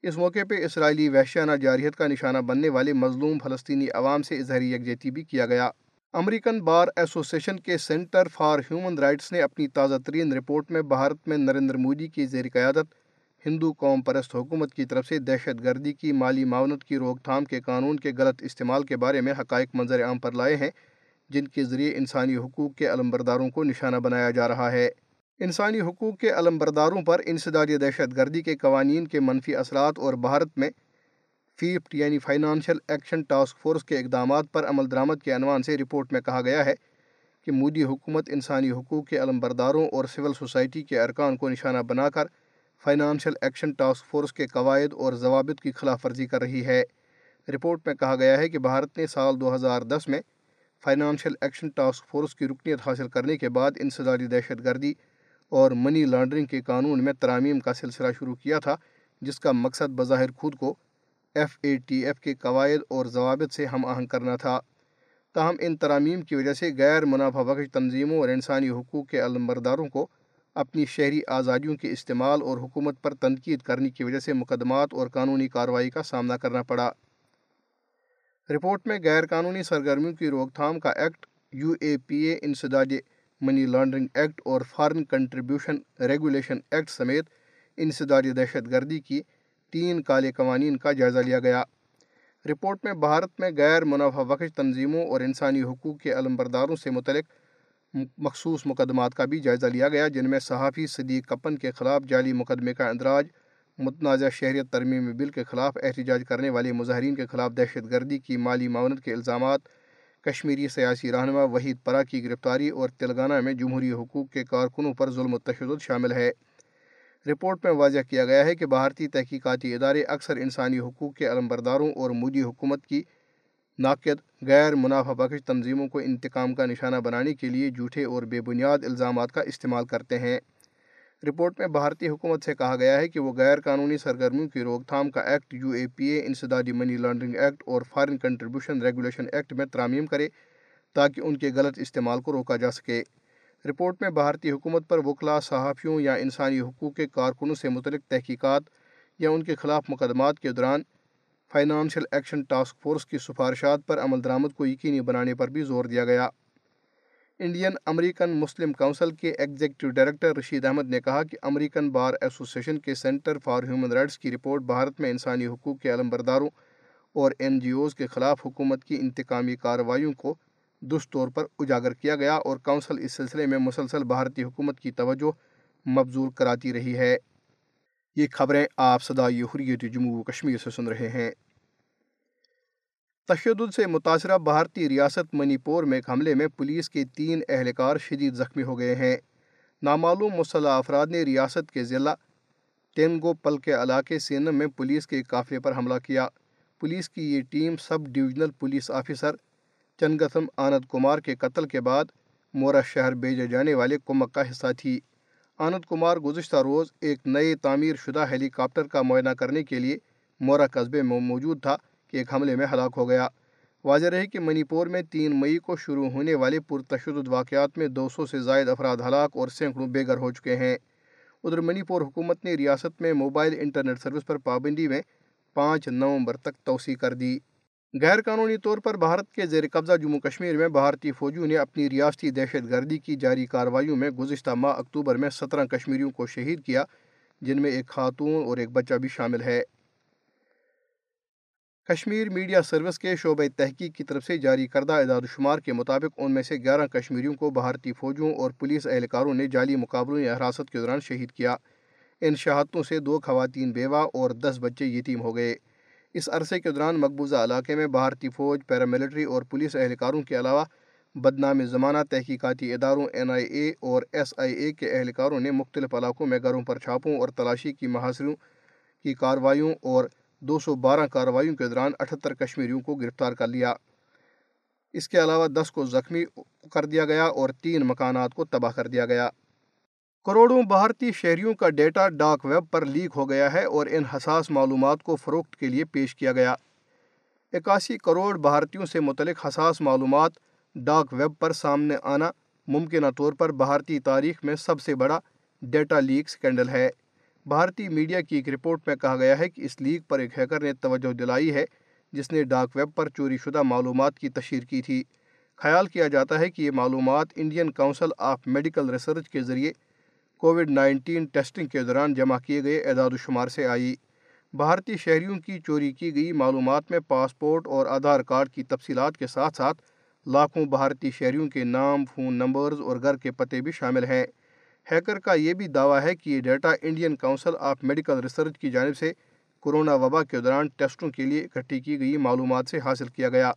اس 0.04 0.18
موقع 0.18 0.40
پہ 0.50 0.66
اسرائیلی 0.66 1.10
وحشیانہ 1.10 1.52
جارحیت 1.52 1.96
کا 1.96 2.08
نشانہ 2.08 2.38
بننے 2.38 2.70
والے 2.70 2.94
مظلوم 2.94 3.38
فلسطینی 3.44 3.90
عوام 3.90 4.22
سے 4.22 4.38
اظہری 4.38 4.74
یکجہتی 4.74 5.12
بھی 5.12 5.24
کیا 5.24 5.46
گیا۔ 5.46 5.70
امریکن 6.14 6.62
بار 6.62 6.88
ایسوسیشن 6.96 7.60
کے 7.60 7.78
سینٹر 7.78 8.28
فار 8.28 8.60
ہیومن 8.60 8.98
رائٹس 8.98 9.32
نے 9.32 9.42
اپنی 9.42 9.68
تازہ 9.68 9.96
ترین 10.06 10.34
رپورٹ 10.34 10.72
میں 10.72 10.82
بھارت 10.82 11.28
میں 11.28 11.38
نریندر 11.38 11.78
مودی 11.78 12.08
کی 12.08 12.26
زیر 12.26 12.46
قیادت 12.54 13.03
ہندو 13.46 13.72
قوم 13.74 14.02
پرست 14.02 14.36
حکومت 14.36 14.74
کی 14.74 14.86
طرف 14.86 15.08
سے 15.08 15.20
دہشت 15.20 15.64
گردی 15.64 15.94
کی 15.94 16.12
مالی 16.12 16.46
معاونت 16.46 16.84
کی 16.84 16.98
روک 16.98 17.24
تھام 17.24 17.46
کے 17.46 17.62
قانون 17.62 17.98
کے 17.98 18.12
غلط 18.18 18.44
استعمال 18.44 18.84
کے 18.84 18.98
بارے 18.98 19.22
میں 19.22 19.34
حقائق 19.40 19.70
منظر 19.74 20.04
عام 20.06 20.20
پر 20.20 20.32
لائے 20.32 20.56
ہیں، 20.56 20.70
جن 21.30 21.48
کے 21.48 21.64
ذریعے 21.64 21.96
انسانی 21.98 22.38
حقوق 22.38 22.76
کے 22.76 22.88
علمبرداروں 22.88 23.50
کو 23.50 23.64
نشانہ 23.64 23.96
بنایا 23.96 24.32
جا 24.32 24.48
رہا 24.48 24.72
ہے۔ 24.72 24.90
انسانی 25.40 25.82
حقوق 25.82 26.18
کے 26.18 26.30
علمبرداروں 26.30 27.02
پر 27.02 27.22
انسدادی 27.26 27.78
دہشت 27.78 28.16
گردی 28.18 28.42
کے 28.42 28.56
قوانین 28.58 29.08
کے 29.08 29.20
منفی 29.20 29.56
اثرات 29.56 30.00
اور 30.00 30.14
بھارت 30.14 30.58
میں 30.58 30.70
فیفٹ 31.60 31.96
یعنی 31.96 32.20
فائنانشل 32.20 32.78
ایکشن 32.88 33.22
ٹاسک 33.22 33.58
فورس 33.58 33.84
کے 33.84 33.98
اقدامات 33.98 34.46
پر 34.52 34.70
عمل 34.70 34.92
درآمد 34.92 35.24
کے 35.24 35.32
عنوان 35.32 35.64
سے 35.64 35.78
رپورٹ 35.78 36.14
میں 36.14 36.22
کہا 36.22 36.42
گیا 36.42 36.66
ہے 36.66 36.74
کہ 37.42 37.52
مودی 37.52 37.84
حکومت 37.84 38.30
انسانی 38.32 38.72
حقوق 38.72 39.08
کے 39.08 39.18
علمبرداروں 39.18 39.88
اور 39.88 40.06
سول 40.06 40.34
سوسائٹی 40.34 40.84
کے 40.84 41.00
ارکان 41.00 41.38
کو 41.38 41.50
نشانہ 41.50 41.78
بنا 41.78 42.10
کر 42.10 42.26
فائنانشل 42.84 43.34
ایکشن 43.42 43.72
ٹاسک 43.72 44.06
فورس 44.06 44.34
کے 44.34 44.48
قواعد 44.48 44.94
اور 44.94 45.14
ضوابط 45.14 45.62
کی 45.62 45.72
خلاف 45.72 46.06
ورزی 46.06 46.26
کر 46.26 46.42
رہی 46.42 46.66
ہے۔ 46.66 46.84
رپورٹ 47.48 47.80
میں 47.86 47.94
کہا 47.96 48.16
گیا 48.16 48.38
ہے 48.38 48.50
کہ 48.50 48.60
بھارت 48.60 48.98
نے 48.98 49.08
سال 49.08 49.42
دو 49.42 49.56
ہزار 49.56 49.82
دس 49.82 50.08
میں 50.08 50.20
فائنانشل 50.84 51.34
ایکشن 51.42 51.70
ٹاسک 51.70 52.08
فورس 52.08 52.36
کی 52.36 52.48
رکنیت 52.48 52.80
حاصل 52.86 53.08
کرنے 53.08 53.38
کے 53.38 53.50
بعد 53.50 53.72
انسدادی 53.80 54.28
دہشت 54.28 54.64
گردی 54.64 54.94
اور 55.50 55.72
منی 55.72 56.06
لانڈرنگ 56.06 56.46
کے 56.46 56.62
قانون 56.62 57.04
میں 57.04 57.14
ترامیم 57.14 57.60
کا 57.60 57.74
سلسلہ 57.74 58.08
شروع 58.20 58.36
کیا 58.36 58.60
تھا، 58.60 58.76
جس 59.22 59.40
کا 59.40 59.52
مقصد 59.52 59.90
بظاہر 59.90 60.32
خود 60.32 60.56
کو 60.56 60.76
ایف 61.36 61.58
اے 61.62 61.78
ٹی 61.78 62.06
ایف 62.06 62.20
کے 62.20 62.36
قواعد 62.36 62.84
اور 62.88 63.06
ضوابط 63.06 63.54
سے 63.54 63.66
ہم 63.66 63.86
آہنگ 63.86 64.08
کرنا 64.08 64.36
تھا۔ 64.36 64.60
تاہم، 65.34 65.56
ان 65.60 65.78
ترامیم 65.78 66.22
کی 66.22 66.36
وجہ 66.36 66.54
سے 66.54 66.72
غیر 66.78 67.06
منافع 67.06 67.44
بخش 67.44 67.72
تنظیموں 67.72 68.20
اور 68.20 68.30
انسانی 68.30 68.70
حقوق 68.70 69.08
کے 69.08 69.20
علمبرداروں 69.20 69.86
کو 69.86 70.08
اپنی 70.56 70.86
شہری 70.86 71.22
آزادیوں 71.28 71.76
کے 71.76 71.92
استعمال 71.92 72.42
اور 72.42 72.58
حکومت 72.58 73.02
پر 73.02 73.14
تنقید 73.14 73.62
کرنے 73.62 73.90
کی 73.90 74.04
وجہ 74.04 74.20
سے 74.20 74.34
مقدمات 74.34 74.90
اور 74.92 75.08
قانونی 75.08 75.48
کارروائی 75.48 75.90
کا 75.90 76.04
سامنا 76.04 76.38
کرنا 76.38 76.64
پڑا۔ 76.64 76.92
رپورٹ 78.50 78.88
میں 78.88 79.00
غیر 79.04 79.26
قانونی 79.26 79.64
سرگرمیوں 79.64 80.14
کی 80.14 80.30
روک 80.30 80.54
تھام 80.54 80.80
کا 80.80 80.90
act, 80.90 81.26
U 81.54 81.74
A 81.82 81.98
P 82.08 82.16
A, 82.16 82.40
انسداد 82.42 82.94
منی 83.42 83.66
لانڈرنگ 83.66 84.08
ایکٹ 84.14 84.42
اور 84.46 84.62
فارن 84.70 85.06
کنٹریبیوشن 85.06 86.04
ریگولیشن 86.08 86.58
ایکٹ 86.72 86.90
سمیت 86.90 87.26
انسداد 87.78 88.24
دہشت 88.38 88.72
گردی 88.72 89.00
کی 89.00 89.22
تین 89.72 90.02
کالے 90.04 90.32
قوانین 90.32 90.78
کا 90.78 90.92
جائزہ 90.92 91.20
لیا 91.20 91.40
گیا۔ 91.40 91.64
رپورٹ 92.46 92.80
میں 92.84 92.94
بھارت 92.94 93.40
میں 93.40 93.52
غیر 93.58 93.86
منافع 93.86 94.24
بخش 94.24 94.54
تنظیموں 94.56 95.08
اور 95.08 95.22
انسانی 95.22 95.62
حقوق 95.62 96.00
کے 96.00 96.14
علمبرداروں 96.14 96.76
سے 96.76 96.90
متعلق 96.90 97.26
مخصوص 97.94 98.66
مقدمات 98.66 99.16
کا 99.16 99.26
بھی 99.26 99.40
جائزہ 99.40 99.66
لیا 99.66 99.90
گیا، 99.90 100.08
جن 100.08 100.30
میں 100.30 100.40
صحافی 100.40 100.88
صدیق 100.88 101.28
کپن 101.28 101.58
کے 101.58 101.72
خلاف 101.72 102.02
جعلی 102.10 102.34
مقدمے 102.34 102.74
کا 102.74 102.90
اندراج، 102.90 103.28
متنازع 103.78 104.30
شہریت 104.30 104.72
ترمیم 104.72 105.18
بل 105.18 105.30
کے 105.30 105.44
خلاف 105.44 105.78
احتجاج 105.84 106.24
کرنے 106.30 106.50
والے 106.50 106.72
مظاہرین 106.72 107.16
کے 107.16 107.26
خلاف 107.26 107.52
دہشت 107.58 107.92
گردی 107.92 108.20
کی 108.20 108.38
مالی 108.38 108.68
معاونت 108.68 109.04
کے 109.04 109.14
الزامات، 109.14 109.60
کشمیری 110.22 110.68
سیاسی 110.68 111.12
رہنما 111.12 111.44
وحید 111.44 111.78
پرا 111.84 112.04
کی 112.04 112.24
گرفتاری 112.24 112.70
اور 112.70 112.90
تلنگانہ 112.90 113.40
میں 113.40 113.54
جمہوری 113.54 113.92
حقوق 113.92 114.30
کے 114.30 114.44
کارکنوں 114.44 114.94
پر 114.94 115.12
ظلم 115.12 115.34
و 115.34 115.38
تشدد 115.38 115.82
شامل 115.82 116.12
ہے۔ 116.12 116.32
رپورٹ 117.26 117.66
میں 117.66 117.74
واضح 117.74 118.00
کیا 118.10 118.26
گیا 118.26 118.46
ہے 118.46 118.56
کہ 118.56 118.66
بھارتی 118.66 119.08
تحقیقاتی 119.08 119.76
ادارے 119.76 120.04
اکثر 120.04 120.38
انسانی 120.38 120.80
حقوق 120.80 121.14
کے 121.14 121.32
علمبرداروں 121.32 121.92
اور 121.92 122.10
مودی 122.12 122.42
حکومت 122.42 122.88
کی 122.88 123.04
ناقد 123.80 124.46
غیر 124.48 124.76
منافع 124.76 125.14
بخش 125.14 125.46
تنظیموں 125.46 125.88
کو 125.88 126.00
انتقام 126.00 126.56
کا 126.56 126.66
نشانہ 126.66 126.96
بنانے 126.96 127.34
کے 127.34 127.50
لیے 127.50 127.70
جھوٹے 127.70 128.04
اور 128.04 128.24
بے 128.24 128.42
بنیاد 128.42 128.78
الزامات 128.84 129.32
کا 129.32 129.42
استعمال 129.42 129.86
کرتے 129.86 130.20
ہیں۔ 130.20 130.40
رپورٹ 131.28 131.60
میں 131.60 131.68
بھارتی 131.68 132.08
حکومت 132.08 132.44
سے 132.44 132.56
کہا 132.56 132.76
گیا 132.76 132.98
ہے 132.98 133.10
کہ 133.10 133.20
وہ 133.20 133.34
غیر 133.34 133.62
قانونی 133.62 133.98
سرگرمیوں 133.98 134.50
کی 134.50 134.64
روک 134.64 134.88
تھام 134.88 135.12
کا 135.12 135.22
act 135.22 135.54
U 135.54 135.70
A 135.70 135.88
P 135.96 136.06
A, 136.06 136.26
انسدادی 136.26 136.72
money 136.72 136.98
laundering 136.98 137.36
act 137.36 137.64
اور 137.66 137.82
فارن 137.82 138.18
کنٹریبیوشن 138.18 138.82
ریگولیشن 138.82 139.26
ایکٹ 139.34 139.54
میں 139.54 139.66
ترامیم 139.66 140.06
کرے 140.06 140.28
تاکہ 140.94 141.22
ان 141.22 141.38
کے 141.38 141.50
غلط 141.56 141.80
استعمال 141.80 142.22
کو 142.22 142.32
روکا 142.32 142.56
جا 142.56 142.72
سکے۔ 142.72 143.04
رپورٹ 143.70 144.02
میں 144.02 144.10
بھارتی 144.10 144.52
حکومت 144.52 144.90
پر 144.90 145.00
وکلا 145.06 145.40
صحافیوں 145.40 146.02
یا 146.02 146.14
انسانی 146.14 146.62
حقوق 146.62 146.96
کے 146.96 147.08
کارکنوں 147.08 147.56
سے 147.56 147.70
متعلق 147.70 148.10
تحقیقات 148.10 148.62
یا 149.20 149.30
ان 149.30 149.44
کے 149.44 149.56
خلاف 149.56 149.84
مقدمات 149.90 150.40
کے 150.40 150.52
دوران 150.52 150.82
فائنانشل 151.54 152.02
ایکشن 152.12 152.44
ٹاسک 152.44 152.82
فورس 152.82 153.06
کی 153.06 153.18
سفارشات 153.18 153.80
پر 153.88 154.00
عمل 154.00 154.24
درآمد 154.24 154.50
کو 154.56 154.66
یقینی 154.66 155.02
بنانے 155.02 155.36
پر 155.36 155.48
بھی 155.48 155.64
زور 155.64 155.86
دیا 155.86 156.06
گیا۔ 156.06 156.30
انڈین 157.40 157.72
امریکن 157.86 158.30
مسلم 158.30 158.74
کونسل 158.74 159.12
کے 159.12 159.32
ایگزیکٹو 159.32 159.90
ڈائریکٹر 159.90 160.38
رشید 160.38 160.66
احمد 160.66 160.90
نے 160.90 161.02
کہا 161.02 161.24
کہ 161.24 161.38
امریکن 161.42 161.90
بار 161.92 162.14
ایسوسیشن 162.22 162.80
کے 162.80 162.96
سینٹر 162.96 163.38
فار 163.38 163.64
ہیومن 163.64 163.92
رائٹس 163.92 164.20
کی 164.20 164.32
رپورٹ 164.32 164.62
بھارت 164.62 165.00
میں 165.00 165.10
انسانی 165.10 165.48
حقوق 165.48 165.80
کے 165.80 165.94
علمبرداروں 165.94 166.50
اور 167.14 167.32
این 167.40 167.60
جی 167.60 167.72
اوز 167.72 167.96
کے 167.96 168.08
خلاف 168.08 168.46
حکومت 168.46 168.84
کی 168.84 168.98
انتقامی 169.02 169.56
کارروائیوں 169.56 170.14
کو 170.14 170.36
دست 170.82 171.14
طور 171.14 171.28
پر 171.28 171.46
اجاگر 171.60 171.94
کیا 171.94 172.16
گیا 172.16 172.36
اور 172.36 172.58
کونسل 172.58 173.00
اس 173.00 173.12
سلسلے 173.12 173.46
میں 173.46 173.58
مسلسل 173.58 174.04
بھارتی 174.04 174.44
حکومت 174.44 174.80
کی 174.80 174.92
توجہ 174.92 175.32
مبزول 175.90 176.30
کراتی 176.30 176.74
رہی 176.74 176.98
ہے۔ 176.98 177.18
یہ 178.16 178.28
خبریں 178.32 178.66
آپ 178.78 179.04
صدائی 179.04 179.42
حریت 179.42 179.86
جموں 179.94 180.20
و 180.20 180.24
کشمیر 180.24 180.58
سے 180.58 180.70
سن 180.70 180.88
رہے 180.88 181.10
ہیں۔ 181.10 181.32
تشدد 183.28 183.74
سے 183.76 183.88
متاثرہ 183.88 184.38
بھارتی 184.38 184.90
ریاست 184.90 185.36
منی 185.36 185.58
پور 185.58 185.84
میں 185.84 185.98
ایک 185.98 186.10
حملے 186.10 186.36
میں 186.36 186.48
پولیس 186.48 186.90
کے 186.90 187.04
تین 187.16 187.42
اہلکار 187.50 187.98
شدید 187.98 188.34
زخمی 188.34 188.64
ہو 188.64 188.80
گئے 188.80 188.96
ہیں۔ 188.96 189.18
نامعلوم 189.82 190.34
مسلح 190.38 190.70
افراد 190.70 191.08
نے 191.08 191.24
ریاست 191.24 191.72
کے 191.72 191.84
ضلع 191.84 192.14
تینگو 192.96 193.34
پل 193.34 193.58
کے 193.58 193.74
علاقے 193.74 194.20
سینم 194.20 194.56
میں 194.56 194.68
پولیس 194.68 195.08
کے 195.08 195.24
قافلے 195.24 195.60
پر 195.60 195.78
حملہ 195.78 195.94
کیا۔ 196.08 196.28
پولیس 196.80 197.10
کی 197.10 197.36
یہ 197.36 197.42
team 197.50 197.78
sub 197.78 197.98
divisional 198.08 198.52
police 198.52 198.92
officer 198.92 199.36
Chingtham 200.00 200.46
Anand 200.58 200.86
Kumar 200.92 201.20
کے 201.20 201.36
قتل 201.36 201.68
کے 201.68 201.82
بعد 201.82 202.06
مورا 202.54 202.82
شہر 202.82 203.14
بھیجے 203.14 203.48
جانے 203.48 203.74
والے 203.74 203.98
کمک 204.06 204.34
کا 204.34 204.52
حصہ 204.52 204.68
تھی۔ 204.78 205.00
آنند 205.58 205.86
کمار 205.90 206.18
گزشتہ 206.18 206.56
روز 206.56 206.88
ایک 207.02 207.20
نئے 207.26 207.56
تعمیر 207.56 207.96
شدہ 207.96 208.26
ہیلی 208.32 208.50
کاپٹر 208.50 208.84
کا 208.84 209.02
معائنہ 209.02 209.30
کرنے 209.30 209.64
کے 209.64 209.80
لیے 209.80 209.98
مورا 210.40 210.68
قصبے 210.68 211.02
میں 211.02 211.20
موجود 211.20 211.62
تھا۔ 211.62 211.78
کہ 212.14 212.18
ایک 212.18 212.34
حملے 212.34 212.56
میں 212.56 212.66
ہلاک 212.74 212.94
ہو 212.98 213.10
گیا۔ 213.10 213.28
واضح 213.86 214.08
رہے 214.08 214.28
کہ 214.28 214.40
منی 214.40 214.64
پور 214.64 214.88
میں 214.88 215.02
تین 215.02 215.40
مئی 215.40 215.58
کو 215.58 215.76
شروع 215.78 216.10
ہونے 216.10 216.36
والے 216.36 216.60
پرتشدد 216.60 217.28
واقعات 217.28 217.78
میں 217.78 217.88
دو 217.88 218.10
سو 218.10 218.26
سے 218.26 218.40
زائد 218.40 218.70
افراد 218.70 218.98
ہلاک 219.08 219.32
اور 219.34 219.48
سینکڑوں 219.48 219.88
بے 219.88 220.08
گھر 220.08 220.18
ہو 220.18 220.32
چکے 220.32 220.56
ہیں۔ 220.56 220.78
ادھر 221.44 221.62
منی 221.62 221.84
پور 221.84 222.02
حکومت 222.02 222.46
نے 222.46 222.54
ریاست 222.56 223.02
میں 223.02 223.14
موبائل 223.14 223.54
انٹرنیٹ 223.60 224.00
سروس 224.00 224.26
پر 224.26 224.38
پابندی 224.38 224.88
میں 224.88 225.02
پانچ 225.56 225.88
نومبر 225.88 226.38
تک 226.38 226.66
توسیع 226.66 226.96
کر 226.96 227.14
دی۔ 227.14 227.38
غیر 228.02 228.22
قانونی 228.22 228.58
طور 228.58 228.78
پر 228.78 228.98
بھارت 228.98 229.32
کے 229.32 229.46
زیر 229.46 229.64
قبضہ 229.72 229.98
جموں 229.98 230.20
کشمیر 230.20 230.58
میں 230.58 230.70
بھارتی 230.70 231.12
فوجیوں 231.12 231.48
نے 231.48 231.58
اپنی 231.58 231.90
ریاستی 231.90 232.30
دہشت 232.30 232.72
گردی 232.72 232.98
کی 232.98 233.16
جاری 233.16 233.46
کارروائیوں 233.46 233.96
میں 233.96 234.10
گزشتہ 234.10 234.50
ماہ 234.50 234.74
اکتوبر 234.78 235.16
میں 235.16 235.30
سترہ 235.30 235.66
کشمیریوں 235.66 236.12
کو 236.12 236.28
شہید 236.28 236.64
کیا، 236.64 236.84
جن 237.42 237.62
میں 237.62 237.72
ایک 237.72 237.88
خاتون 237.88 238.44
اور 238.46 238.58
ایک 238.58 238.70
بچہ 238.70 238.94
بھی 238.94 239.10
شامل 239.10 239.42
ہے۔ 239.42 239.62
کشمیر 241.90 242.30
میڈیا 242.30 242.62
سروس 242.62 243.00
کے 243.00 243.16
شعبہ 243.16 243.44
تحقیق 243.58 243.96
کی 243.96 244.04
طرف 244.04 244.24
سے 244.24 244.38
جاری 244.38 244.68
کردہ 244.68 244.94
اعداد 244.94 245.22
و 245.22 245.26
شمار 245.26 245.60
کے 245.60 245.74
مطابق 245.74 246.14
ان 246.18 246.34
میں 246.34 246.44
سے 246.44 246.56
گیارہ 246.56 246.88
کشمیریوں 246.88 247.34
کو 247.34 247.50
بھارتی 247.50 247.94
فوجوں 247.94 248.34
اور 248.36 248.52
پولیس 248.52 248.88
اہلکاروں 248.88 249.34
نے 249.34 249.48
جعلی 249.48 249.76
مقابلوں 249.76 250.20
یا 250.20 250.38
حراست 250.38 250.70
کے 250.72 250.80
دوران 250.80 251.00
شہید 251.00 251.32
کیا۔ 251.32 251.56
ان 252.22 252.36
شہادتوں 252.36 252.84
سے 252.84 253.00
دو 253.00 253.20
خواتین 253.20 253.72
بیوہ 253.72 254.06
اور 254.14 254.32
دس 254.32 254.60
بچے 254.60 254.86
یتیم 254.86 255.22
ہو 255.22 255.36
گئے۔ 255.36 255.56
اس 256.16 256.30
عرصے 256.30 256.60
کے 256.60 256.72
دوران 256.72 257.00
مقبوضہ 257.00 257.36
علاقے 257.36 257.76
میں 257.76 257.88
بھارتی 257.88 258.30
فوج، 258.30 258.60
پیراملٹری 258.68 259.24
اور 259.24 259.42
پولیس 259.42 259.76
اہلکاروں 259.76 260.22
کے 260.22 260.40
علاوہ 260.40 260.66
بدنام 261.16 261.66
زمانہ 261.66 261.98
تحقیقاتی 262.10 262.74
اداروں 262.74 263.08
این 263.14 263.32
آئی 263.32 263.46
اے 263.46 263.70
اور 263.80 264.04
ایس 264.12 264.34
آئی 264.38 264.54
اے 264.54 264.72
کے 264.74 264.92
اہلکاروں 264.92 265.40
نے 265.40 265.52
مختلف 265.52 265.94
علاقوں 265.94 266.28
میں 266.28 266.40
گھروں 266.40 266.62
پر 266.62 266.80
چھاپوں 266.80 267.18
اور 267.20 267.30
تلاشی 267.30 267.74
کی 267.74 267.88
محاصروں 267.88 268.36
کی 269.06 269.14
کارروائیوں 269.14 269.74
اور 269.82 270.06
دو 270.48 270.60
سو 270.60 270.76
بارہ 270.76 271.08
کارروائیوں 271.08 271.56
کے 271.56 271.68
دوران 271.68 271.92
اٹھتر 272.00 272.34
کشمیریوں 272.34 272.80
کو 272.80 272.96
گرفتار 272.96 273.34
کر 273.34 273.48
لیا۔ 273.48 273.74
اس 274.94 275.10
کے 275.10 275.24
علاوہ 275.24 275.48
دس 275.48 275.72
کو 275.72 275.86
زخمی 275.86 276.24
کر 276.72 276.86
دیا 276.86 277.06
گیا 277.06 277.26
اور 277.26 277.50
تین 277.62 277.88
مکانات 277.88 278.34
کو 278.34 278.46
تباہ 278.46 278.72
کر 278.72 278.88
دیا 278.88 279.06
گیا۔ 279.06 279.30
کروڑوں 280.26 280.64
بھارتی 280.64 281.12
شہریوں 281.12 281.54
کا 281.54 281.70
ڈیٹا 281.70 282.10
ڈاک 282.10 282.46
ویب 282.46 282.72
پر 282.72 282.86
لیک 282.86 283.12
ہو 283.16 283.30
گیا 283.30 283.54
ہے 283.54 283.66
اور 283.66 283.88
ان 283.90 284.04
حساس 284.06 284.52
معلومات 284.52 285.04
کو 285.04 285.16
فروخت 285.16 285.56
کے 285.56 285.68
لیے 285.68 285.86
پیش 285.86 286.16
کیا 286.16 286.32
گیا۔ 286.32 286.56
اکاسی 287.54 287.98
کروڑ 287.98 288.38
بھارتیوں 288.38 288.86
سے 288.86 289.00
متعلق 289.00 289.46
حساس 289.46 289.82
معلومات 289.82 290.32
ڈاک 290.76 291.14
ویب 291.14 291.40
پر 291.40 291.54
سامنے 291.54 291.96
آنا 292.04 292.32
ممکنہ 292.68 293.08
طور 293.18 293.34
پر 293.34 293.52
بھارتی 293.52 294.00
تاریخ 294.00 294.44
میں 294.44 294.56
سب 294.56 294.82
سے 294.82 294.96
بڑا 294.96 295.20
ڈیٹا 295.62 296.00
لیک 296.00 296.30
سکینڈل 296.30 296.70
ہے۔ 296.70 296.90
بھارتی 297.46 297.90
میڈیا 297.90 298.22
کی 298.22 298.36
ایک 298.36 298.50
رپورٹ 298.50 298.88
میں 298.88 298.96
کہا 298.96 299.16
گیا 299.16 299.40
ہے 299.40 299.50
کہ 299.50 299.62
اس 299.62 299.82
لیک 299.82 300.08
پر 300.08 300.20
ایک 300.20 300.38
ہیکر 300.40 300.62
نے 300.62 300.74
توجہ 300.74 301.12
دلائی 301.14 301.54
ہے، 301.54 301.66
جس 302.14 302.32
نے 302.32 302.44
ڈاک 302.44 302.76
ویب 302.76 302.96
پر 302.96 303.10
چوری 303.10 303.38
شدہ 303.38 303.62
معلومات 303.62 304.20
کی 304.20 304.30
تشہیر 304.30 304.64
کی 304.64 304.82
تھی۔ 304.82 305.04
خیال 305.58 305.88
کیا 305.88 306.08
جاتا 306.08 306.40
ہے 306.40 306.50
کہ 306.52 306.62
یہ 306.62 306.72
معلومات 306.72 307.28
Indian 307.36 307.72
council 307.72 308.10
of 308.18 308.40
medical 308.46 308.90
research 308.90 309.30
کے 309.30 309.42
ذریعے 309.42 309.72
کووڈ 310.38 310.70
نائنٹین 310.70 311.26
ٹیسٹنگ 311.26 311.68
کے 311.68 311.84
دوران 311.84 312.14
جمع 312.14 312.38
کیے 312.38 312.64
گئے 312.64 312.82
اعداد 312.82 313.10
و 313.14 313.18
شمار 313.18 313.48
سے 313.48 313.66
آئی۔ 313.66 313.96
بھارتی 314.54 314.98
شہریوں 314.98 315.40
کی 315.40 315.60
چوری 315.60 315.92
کی 315.92 316.16
گئی 316.16 316.32
معلومات 316.32 316.92
میں 316.92 317.00
پاسپورٹ 317.00 317.68
اور 317.68 317.86
آدھار 317.86 318.20
کارڈ 318.20 318.50
کی 318.50 318.64
تفصیلات 318.64 319.18
کے 319.18 319.28
ساتھ 319.28 319.56
ساتھ 319.58 319.82
لاکھوں 320.26 320.66
بھارتی 320.66 321.12
شہریوں 321.12 321.50
کے 321.50 321.64
نام، 321.64 322.06
فون 322.06 322.34
نمبرز 322.34 322.82
اور 322.82 322.98
گھر 323.04 323.18
کے 323.18 323.32
پتے 323.32 323.62
بھی 323.62 323.72
شامل 323.72 324.04
ہیں۔ 324.04 324.26
ہیکر 324.92 325.20
کا 325.20 325.34
یہ 325.34 325.54
بھی 325.54 325.68
دعویٰ 325.68 326.02
ہے 326.04 326.16
کہ 326.16 326.30
یہ 326.30 326.40
data 326.42 326.72
Indian 326.82 327.16
council 327.16 327.56
of 327.60 327.84
medical 327.84 328.20
research 328.20 328.58
کی 328.58 328.72
جانب 328.72 328.98
سے 328.98 329.12
کرونا 329.64 329.94
وبا 329.94 330.24
کے 330.24 330.40
دوران 330.40 330.68
ٹیسٹوں 330.76 331.10
کے 331.10 331.24
لیے 331.24 331.44
اکٹھی 331.44 331.80
کی 331.80 332.00
گئی 332.00 332.18
معلومات 332.18 332.70
سے 332.70 332.80
حاصل 332.86 333.08
کیا 333.08 333.30
گیا۔ 333.30 333.52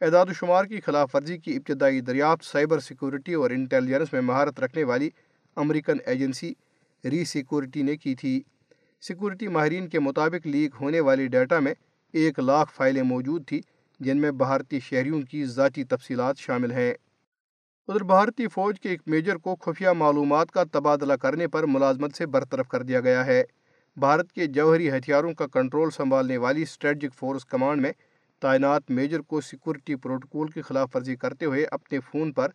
اعداد 0.00 0.26
و 0.28 0.32
شمار 0.32 0.64
کی 0.64 0.80
خلاف 0.80 1.14
ورزی 1.14 1.38
کی 1.38 1.56
ابتدائی 1.56 2.00
دریافت 2.00 2.44
سائبر 2.44 2.78
سیکورٹی 2.78 3.34
اور 3.34 3.50
انٹیلیجنس 3.50 4.12
میں 4.12 4.20
مہارت 4.20 4.60
رکھنے 4.60 4.84
والی 4.84 5.10
امریکن 5.56 5.96
ایجنسی 6.06 6.52
ری 7.04 7.24
سیکورٹی 7.24 7.82
نے 7.82 7.96
کی 7.96 8.14
تھی۔ 8.14 8.40
سیکورٹی 9.02 9.48
ماہرین 9.48 9.88
کے 9.88 10.00
مطابق 10.00 10.46
لیک 10.46 10.74
ہونے 10.80 11.00
والی 11.00 11.26
ڈیٹا 11.26 11.58
میں 11.60 11.74
ایک 12.14 12.38
لاکھ 12.38 12.72
فائلیں 12.74 13.02
موجود 13.02 13.46
تھی 13.46 13.60
جن 14.00 14.20
میں 14.20 14.30
بھارتی 14.30 14.80
شہریوں 14.80 15.20
کی 15.22 15.44
ذاتی 15.46 15.84
تفصیلات 15.84 16.38
شامل 16.38 16.72
ہیں۔ 16.72 16.92
ادھر 17.88 18.02
بھارتی 18.04 18.46
فوج 18.48 18.78
کے 18.80 18.88
ایک 18.88 19.00
میجر 19.06 19.36
کو 19.36 19.54
خفیہ 19.56 19.88
معلومات 19.88 20.50
کا 20.50 20.62
تبادلہ 20.72 21.12
کرنے 21.12 21.46
پر 21.48 21.64
ملازمت 21.66 22.14
سے 22.16 22.26
برطرف 22.26 22.68
کر 22.68 22.82
دیا 22.82 23.00
گیا 23.00 23.24
ہے۔ 23.26 23.42
بھارت 23.96 24.32
کے 24.32 24.46
جوہری 24.46 24.90
ہتھیاروں 24.90 25.32
کا 25.34 25.46
کنٹرول 25.46 25.90
سنبھالنے 25.90 26.36
والی 26.36 26.62
اسٹریٹجک 26.62 27.14
فورس 27.14 27.44
کمانڈ 27.44 27.82
میں 27.82 27.92
تعینات 28.42 28.90
میجر 28.90 29.20
کو 29.20 29.40
سیکورٹی 29.40 29.94
پروٹوکول 29.94 30.48
کی 30.48 30.62
خلاف 30.62 30.96
ورزی 30.96 31.16
کرتے 31.16 31.44
ہوئے 31.44 31.64
اپنے 31.70 32.00
فون 32.00 32.32
پر 32.32 32.50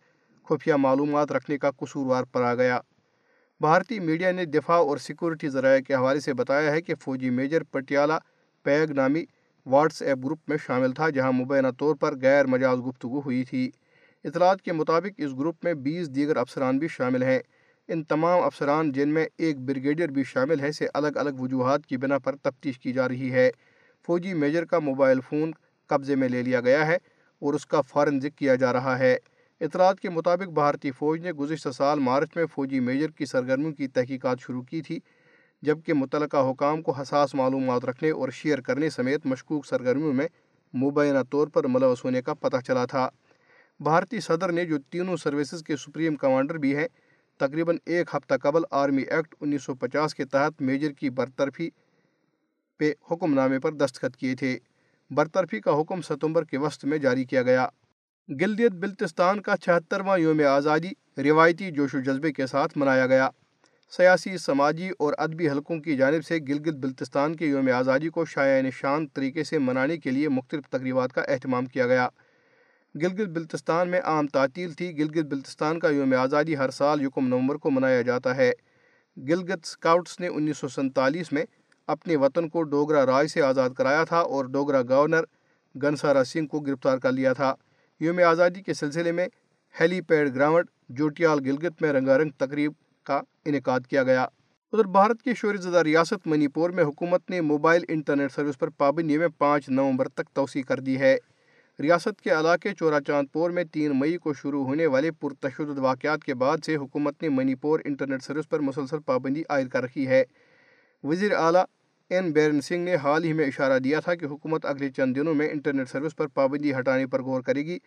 خفیہ 0.46 0.74
معلومات 0.74 1.32
رکھنے 1.32 1.58
کا 1.58 1.70
قصوروار 1.70 2.24
پڑا 2.24 2.54
گیا۔ 2.54 2.78
بھارتی 3.60 3.98
میڈیا 4.00 4.30
نے 4.32 4.44
دفاع 4.44 4.78
اور 4.78 4.98
سیکورٹی 4.98 5.48
ذرائع 5.48 5.80
کے 5.80 5.94
حوالے 5.94 6.20
سے 6.20 6.34
بتایا 6.34 6.70
ہے 6.72 6.80
کہ 6.80 6.94
فوجی 6.94 7.30
میجر 7.30 7.62
پٹیالہ 7.62 8.18
پیگ 8.64 8.90
نامی 8.90 9.24
واٹس 9.66 10.02
ایپ 10.02 10.18
گروپ 10.24 10.38
میں 10.48 10.56
شامل 10.66 10.92
تھا، 10.92 11.10
جہاں 11.10 11.32
مبینہ 11.32 11.68
طور 11.78 11.94
پر 11.94 12.14
غیر 12.22 12.46
مجاز 12.46 12.78
گفتگو 12.78 13.20
ہوئی 13.20 13.44
تھی۔ 13.44 13.70
اطلاعات 14.24 14.62
کے 14.62 14.72
مطابق 14.72 15.08
اس 15.18 15.30
گروپ 15.38 15.64
میں 15.64 15.74
بیس 15.74 16.14
دیگر 16.14 16.36
افسران 16.36 16.78
بھی 16.78 16.88
شامل 16.88 17.22
ہیں۔ 17.22 17.38
ان 17.88 18.04
تمام 18.04 18.42
افسران 18.42 18.92
جن 18.92 19.08
میں 19.08 19.26
ایک 19.38 19.58
بریگیڈیئر 19.58 20.08
بھی 20.08 20.24
شامل 20.24 20.60
ہے 20.60 20.72
سے 20.72 20.86
الگ 20.94 21.16
الگ 21.16 21.30
وجوہات 21.38 21.86
کی 21.86 21.96
بنا 21.96 22.18
پر 22.18 22.36
تفتیش 22.36 22.78
کی 22.78 22.92
جا 22.92 23.08
رہی 23.08 23.32
ہے۔ 23.32 23.50
فوجی 24.06 24.34
میجر 24.34 24.64
کا 24.64 24.78
موبائل 24.78 25.20
فون 25.20 25.50
قبضے 25.86 26.14
میں 26.14 26.28
لے 26.28 26.42
لیا 26.42 26.60
گیا 26.60 26.86
ہے 26.86 26.96
اور 27.42 27.54
اس 27.54 27.66
کا 27.66 27.80
فارنزک 27.80 28.38
کیا 28.38 28.54
جا 28.54 28.72
رہا 28.72 28.98
ہے۔ 28.98 29.16
اطلاعات 29.60 30.00
کے 30.00 30.10
مطابق 30.10 30.48
بھارتی 30.48 30.90
فوج 30.90 31.20
نے 31.20 31.32
گزشتہ 31.32 31.68
سال 31.68 31.98
مارچ 31.98 32.36
میں 32.36 32.46
فوجی 32.46 32.80
میجر 32.80 33.10
کی 33.10 33.26
سرگرمیوں 33.26 33.72
کی 33.72 33.88
تحقیقات 33.88 34.40
شروع 34.40 34.62
کی 34.62 34.82
تھی، 34.82 34.98
جبکہ 35.62 35.92
متعلقہ 35.92 36.50
حکام 36.50 36.82
کو 36.82 36.92
حساس 36.92 37.34
معلومات 37.34 37.84
رکھنے 37.84 38.10
اور 38.10 38.28
شیئر 38.28 38.60
کرنے 38.60 38.90
سمیت 38.90 39.26
مشکوک 39.26 39.66
سرگرمیوں 39.66 40.12
میں 40.12 40.28
مبینہ 40.74 41.18
طور 41.30 41.48
پر 41.48 41.66
ملوث 41.66 42.04
ہونے 42.04 42.22
کا 42.22 42.34
پتہ 42.34 42.56
چلا 42.66 42.84
تھا۔ 42.84 43.08
بھارتی 43.80 44.20
صدر 44.20 44.52
نے 44.52 44.64
جو 44.64 44.78
تینوں 44.78 45.16
سروسز 45.16 45.62
کے 45.62 45.76
سپریم 45.76 46.16
کمانڈر 46.16 46.54
بھی 46.54 46.76
ہیں، 46.76 46.88
تقریباً 47.36 47.76
ایک 47.86 48.14
ہفتہ 48.14 48.34
قبل 48.42 48.62
آرمی 48.70 49.02
ایکٹ 49.02 49.34
انیس 49.40 49.62
سو 49.62 49.74
پچاس 49.74 50.14
کے 50.14 50.24
تحت 50.24 50.62
میجر 50.62 50.90
کی 50.90 51.10
برطرفی 51.10 51.70
پہ 52.78 52.92
حکم 53.10 53.34
نامے 53.34 53.58
پر 53.58 53.72
دستخط 53.72 54.16
کیے 54.16 54.34
تھے۔ 54.34 54.58
برطرفی 55.10 55.60
کا 55.60 55.80
حکم 55.80 56.00
ستمبر 56.00 56.44
کے 56.44 56.58
وسط 56.58 56.84
میں 56.84 56.98
جاری 56.98 57.24
کیا 57.24 57.42
گیا۔ 57.42 57.68
گلگت 58.40 58.72
بلتستان 58.72 59.40
کا 59.40 59.56
چھہترواں 59.56 60.18
یوم 60.18 60.40
آزادی 60.48 61.20
روایتی 61.22 61.70
جوش 61.70 61.94
و 61.94 62.00
جذبے 62.00 62.32
کے 62.32 62.46
ساتھ 62.46 62.78
منایا 62.78 63.06
گیا۔ 63.06 63.28
سیاسی، 63.90 64.38
سماجی 64.38 64.88
اور 64.98 65.14
ادبی 65.18 65.50
حلقوں 65.50 65.80
کی 65.80 65.96
جانب 65.96 66.24
سے 66.24 66.38
گلگت 66.48 66.74
بلتستان 66.74 67.36
کے 67.36 67.46
یوم 67.46 67.68
آزادی 67.74 68.08
کو 68.08 68.24
شائع 68.24 68.62
نشان 68.62 69.06
طریقے 69.06 69.44
سے 69.44 69.58
منانے 69.58 69.96
کے 69.96 70.10
لیے 70.10 70.28
مختلف 70.28 70.68
تقریبات 70.68 71.12
کا 71.12 71.22
اہتمام 71.22 71.66
کیا 71.66 71.86
گیا۔ 71.86 72.08
گلگت 73.02 73.28
بلتستان 73.28 73.88
میں 73.88 74.00
عام 74.04 74.26
تعطیل 74.26 74.72
تھی۔ 74.72 74.98
گلگت 74.98 75.26
بلتستان 75.26 75.78
کا 75.78 75.88
یوم 75.88 76.14
آزادی 76.18 76.56
ہر 76.56 76.70
سال 76.70 77.02
یکم 77.02 77.28
نومبر 77.28 77.54
کو 77.54 77.70
منایا 77.70 78.02
جاتا 78.02 78.36
ہے۔ 78.36 78.52
گلگت 79.16 79.66
سکاؤٹس 79.66 80.20
نے 80.20 80.26
انیس 80.26 80.58
سو 80.58 80.68
سنتالیس 80.68 81.32
میں 81.32 81.44
اپنے 81.86 82.16
وطن 82.16 82.48
کو 82.48 82.62
ڈوگرا 82.62 83.06
راج 83.06 83.26
سے 83.26 83.42
آزاد 83.42 83.70
کرایا 83.70 84.04
تھا 84.04 84.18
اور 84.18 84.44
ڈوگرا 84.44 84.82
گورنر 84.82 85.24
گنسارا 85.82 86.24
سنگھ 86.24 86.46
کو 86.46 86.60
گرفتار 86.60 86.98
کر 86.98 87.12
لیا 87.12 87.32
تھا۔ 87.32 87.54
یوم 88.00 88.20
آزادی 88.26 88.62
کے 88.62 88.74
سلسلے 88.74 89.12
میں 89.12 89.28
ہیلی 89.80 90.00
پیڈ 90.00 90.34
گراؤنڈ 90.34 90.66
جوٹیال 90.88 91.38
گلگت 91.38 91.82
میں 91.82 91.92
رنگا 91.92 92.18
رنگ 92.18 92.30
تقریب 92.30 92.72
کا 93.04 93.20
انعقاد 93.44 93.80
کیا 93.80 94.02
گیا۔ 94.02 94.22
ادھر 94.72 94.84
بھارت 94.84 95.22
کی 95.22 95.34
شور 95.34 95.54
زدہ 95.54 95.78
ریاست 95.78 96.26
منی 96.26 96.48
پور 96.48 96.70
میں 96.70 96.84
حکومت 96.84 97.30
نے 97.30 97.40
موبائل 97.40 97.84
انٹرنیٹ 97.88 98.32
سروس 98.32 98.58
پر 98.58 98.68
پابندی 98.68 99.18
میں 99.18 99.28
پانچ 99.38 99.68
نومبر 99.68 100.08
تک 100.08 100.34
توسیع 100.34 100.62
کر 100.62 100.80
دی 100.80 101.00
ہے۔ 101.00 101.16
ریاست 101.82 102.20
کے 102.20 102.30
علاقے 102.30 102.74
چورا 102.78 103.00
چاند 103.06 103.28
پور 103.32 103.50
میں 103.50 103.64
تین 103.64 103.98
مئی 103.98 104.16
کو 104.16 104.34
شروع 104.34 104.64
ہونے 104.64 104.86
والے 104.86 105.10
پرتشدد 105.10 105.78
واقعات 105.78 106.24
کے 106.24 106.34
بعد 106.34 106.64
سے 106.66 106.76
حکومت 106.76 107.22
نے 107.22 107.28
منی 107.28 107.54
پور 107.54 107.80
انٹرنیٹ 107.84 108.22
سروس 108.22 108.48
پر 108.48 108.60
مسلسل 108.60 108.98
پابندی 108.98 109.42
عائد 109.48 109.68
کر 109.68 109.82
رکھی 109.82 110.06
ہے۔ 110.08 110.24
وزیر 111.02 111.32
اعلیٰ 111.32 111.64
این 112.10 112.30
بیرن 112.32 112.60
سنگھ 112.60 112.80
نے 112.80 112.94
حال 112.94 113.24
ہی 113.24 113.32
میں 113.32 113.44
اشارہ 113.44 113.78
دیا 113.78 114.00
تھا 114.00 114.14
کہ 114.14 114.24
حکومت 114.24 114.66
اگلے 114.66 114.90
چند 114.90 115.16
دنوں 115.16 115.34
میں 115.34 115.48
انٹرنیٹ 115.48 115.88
سروس 115.88 116.16
پر 116.16 116.26
پابندی 116.26 116.72
ہٹانے 116.74 117.06
پر 117.06 117.22
غور 117.22 117.40
کرے 117.40 117.64
گی۔ 117.66 117.78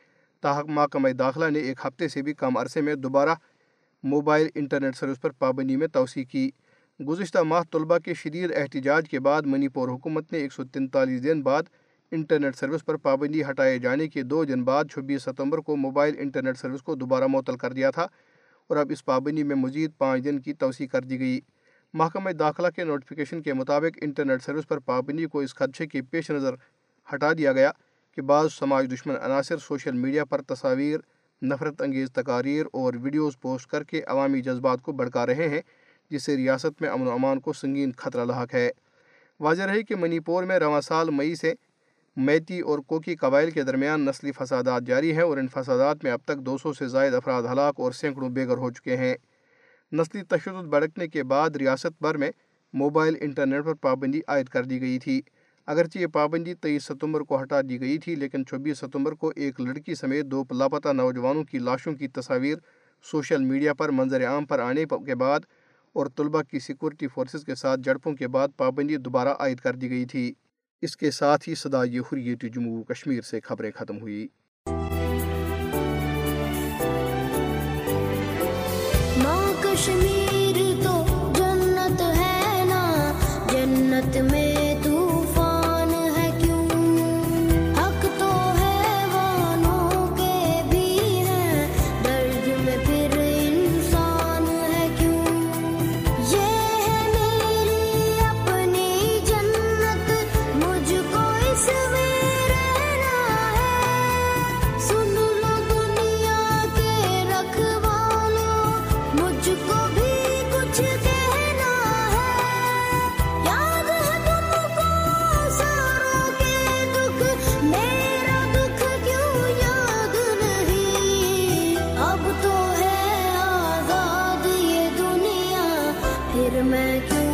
تاہم، 0.42 0.68
محکمہ 0.68 1.10
داخلہ 1.10 1.46
نے 1.50 1.60
ایک 1.60 1.80
ہفتے 1.86 2.08
سے 2.08 2.22
بھی 2.22 2.34
کم 2.34 2.58
عرصے 2.58 2.82
میں 2.82 2.96
دوبارہ 2.96 3.36
موبائل 4.04 4.48
انٹرنیٹ 4.56 4.96
سروس 4.96 5.22
پر 5.22 5.30
پابندی 5.30 5.76
میں 5.76 5.88
توسیع 5.88 6.24
کی۔ 6.24 6.50
گزشتہ 7.08 7.40
ماہ 7.40 7.62
طلبہ 7.72 7.98
کے 7.98 8.14
شدید 8.14 8.52
احتجاج 8.56 9.10
کے 9.10 9.20
بعد 9.20 9.42
منی 9.46 9.68
پور 9.68 9.90
حکومت 9.90 10.32
نے 10.32 10.40
ایک 10.40 10.54
سو 10.54 10.64
تینتالیس 10.64 11.24
دن 11.24 11.42
بعد 11.42 11.64
انٹرنیٹ 12.12 12.56
سروس 12.56 12.86
پر 12.86 12.98
پابندی 12.98 13.44
ہٹائے 13.44 13.80
جانے 13.80 14.08
کے 14.08 14.22
دو 14.22 14.44
دن 14.46 14.64
بعد 14.64 14.86
چھبیس 14.92 15.24
ستمبر 15.24 15.58
کو 15.58 15.76
موبائل 15.76 16.16
انٹرنیٹ 16.18 16.58
سروس 16.58 16.82
کو 16.82 16.96
دوبارہ 16.96 17.28
معطل 17.28 17.58
کر 17.58 17.74
دیا 17.74 17.92
تھا 17.92 18.04
اور 18.68 18.78
اب 18.78 18.92
اس 18.92 19.06
پابندی 19.06 19.44
میں 19.44 19.56
مزید 19.56 19.92
پانچ 19.98 20.24
دن 20.24 20.40
کی 20.40 20.54
توسیع 20.54 20.88
کر 20.88 21.02
دی 21.02 21.20
گئی۔ 21.20 21.40
محکمہ 21.94 22.30
داخلہ 22.30 22.68
کے 22.68 22.84
نوٹیفیکیشن 22.84 23.42
کے 23.42 23.54
مطابق 23.54 23.98
انٹرنیٹ 24.02 24.44
سروس 24.44 24.68
پر 24.68 24.80
پابندی 24.80 25.26
کو 25.26 25.40
اس 25.40 25.56
خدشے 25.56 25.88
کے 25.88 26.02
پیش 26.02 26.32
نظر 26.32 26.54
ہٹا 27.14 27.34
دیا 27.34 27.54
گیا 27.54 27.72
کہ 28.14 28.22
بعض 28.22 28.54
سماج 28.54 28.94
دشمن 28.94 29.16
عناصر 29.16 29.58
سوشل 29.58 29.92
میڈیا 29.92 30.26
پر 30.26 30.42
تصاویر، 30.42 31.00
نفرت 31.42 31.82
انگیز 31.82 32.12
تقاریر 32.12 32.66
اور 32.74 32.94
ویڈیوز 33.02 33.40
پوسٹ 33.42 33.70
کر 33.70 33.84
کے 33.84 34.02
عوامی 34.08 34.42
جذبات 34.42 34.82
کو 34.82 34.92
بڑھکا 34.92 35.26
رہے 35.26 35.50
ہیں، 35.50 35.62
جس 36.10 36.24
سے 36.24 36.38
ریاست 36.38 36.82
میں 36.82 36.90
امن 36.90 37.08
و 37.08 37.12
امان 37.12 37.40
کو 37.40 37.54
سنگین 37.54 37.92
خطرہ 37.92 38.26
لاحق 38.26 38.54
ہے۔ 38.54 38.70
واضح 39.40 39.64
رہے 39.64 39.84
کہ 39.84 39.96
منی 39.96 40.20
پور 40.20 40.44
میں 40.44 40.60
رواں 40.60 40.82
سال 40.82 41.10
مئی 41.10 41.36
سے 41.36 41.54
میتی 42.18 42.60
اور 42.60 42.80
کوکی 42.80 43.16
قبائل 43.16 43.52
کے 43.52 43.64
درمیان 43.64 44.02
نسلی 44.06 44.32
فسادات 44.32 44.84
جاری 44.84 45.12
ہیں 45.12 45.22
اور 45.22 45.38
ان 45.38 45.48
فسادات 45.48 46.04
میں 46.04 46.12
اب 46.12 46.20
تک 46.26 46.38
دو 46.38 46.58
سو 46.58 46.74
سے 46.74 46.88
زائد 46.88 47.14
افراد 47.14 47.44
ہلاک 47.44 47.80
اور 47.80 47.92
سینکڑوں 47.92 48.30
بے 48.30 48.48
گھر 48.48 48.58
ہو 48.58 48.72
چکے 48.72 48.98
ہیں۔ 48.98 49.14
نسلی 49.92 50.22
تشدد 50.22 50.68
بھڑکنے 50.68 51.08
کے 51.08 51.24
بعد 51.24 51.56
ریاست 51.56 52.02
بھر 52.02 52.18
میں 52.18 52.32
موبائل 52.74 53.16
انٹرنیٹ 53.22 53.66
پر 53.66 53.74
پابندی 53.74 54.22
عائد 54.28 54.50
کر 54.50 54.64
دی 54.64 54.82
گئی 54.82 55.00
تھی۔ 55.00 55.22
اگرچہ 55.68 56.00
یہ 56.00 56.08
پابندی 56.08 56.54
تیئیس 56.54 56.84
ستمبر 56.84 57.22
کو 57.22 57.42
ہٹا 57.42 57.62
دی 57.70 57.80
گئی 57.82 57.98
تھی، 57.98 58.16
لیکن 58.16 58.46
چوبیس 58.46 58.80
ستمبر 58.80 59.12
کو 59.12 59.32
ایک 59.36 59.62
لڑکی 59.62 59.96
سمیت 59.96 60.26
دو 60.26 60.44
لاپتہ 60.52 60.90
نوجوانوں 60.94 61.44
کی 61.44 61.60
لاشوں 61.60 61.94
کی 61.94 62.08
تصاویر 62.08 62.58
سوشل 63.12 63.44
میڈیا 63.44 63.74
پر 63.74 63.90
منظر 63.90 64.28
عام 64.28 64.46
پر 64.46 64.60
آنے 64.60 64.86
کے 65.06 65.16
بعد 65.16 65.40
اور 65.94 66.08
طلبہ 66.18 66.42
کی 66.42 66.60
سیکورٹی 66.60 67.08
فورسز 67.08 67.44
کے 67.46 67.56
ساتھ 67.56 67.80
جڑپوں 67.80 68.14
کے 68.14 68.28
بعد 68.28 68.48
پابندی 68.58 68.98
دوبارہ 68.98 69.30
عائد 69.30 69.60
کر 69.60 69.74
دی 69.74 69.90
گئی 69.90 70.06
تھی۔ 70.06 70.34
اس 70.82 70.98
کے 70.98 71.12
ساتھ 71.12 71.50
ہی 71.50 71.56
صدا 71.56 71.84
یہ 71.84 72.00
حریت 72.02 72.44
جموں 72.54 72.84
کشمیر 72.84 73.22
سے 73.22 73.40
خبریں 73.44 73.72
ختم 73.76 74.00
ہوئی 74.02 74.28
پھر 126.34 126.62
میں 126.64 127.00
کیوں 127.10 127.31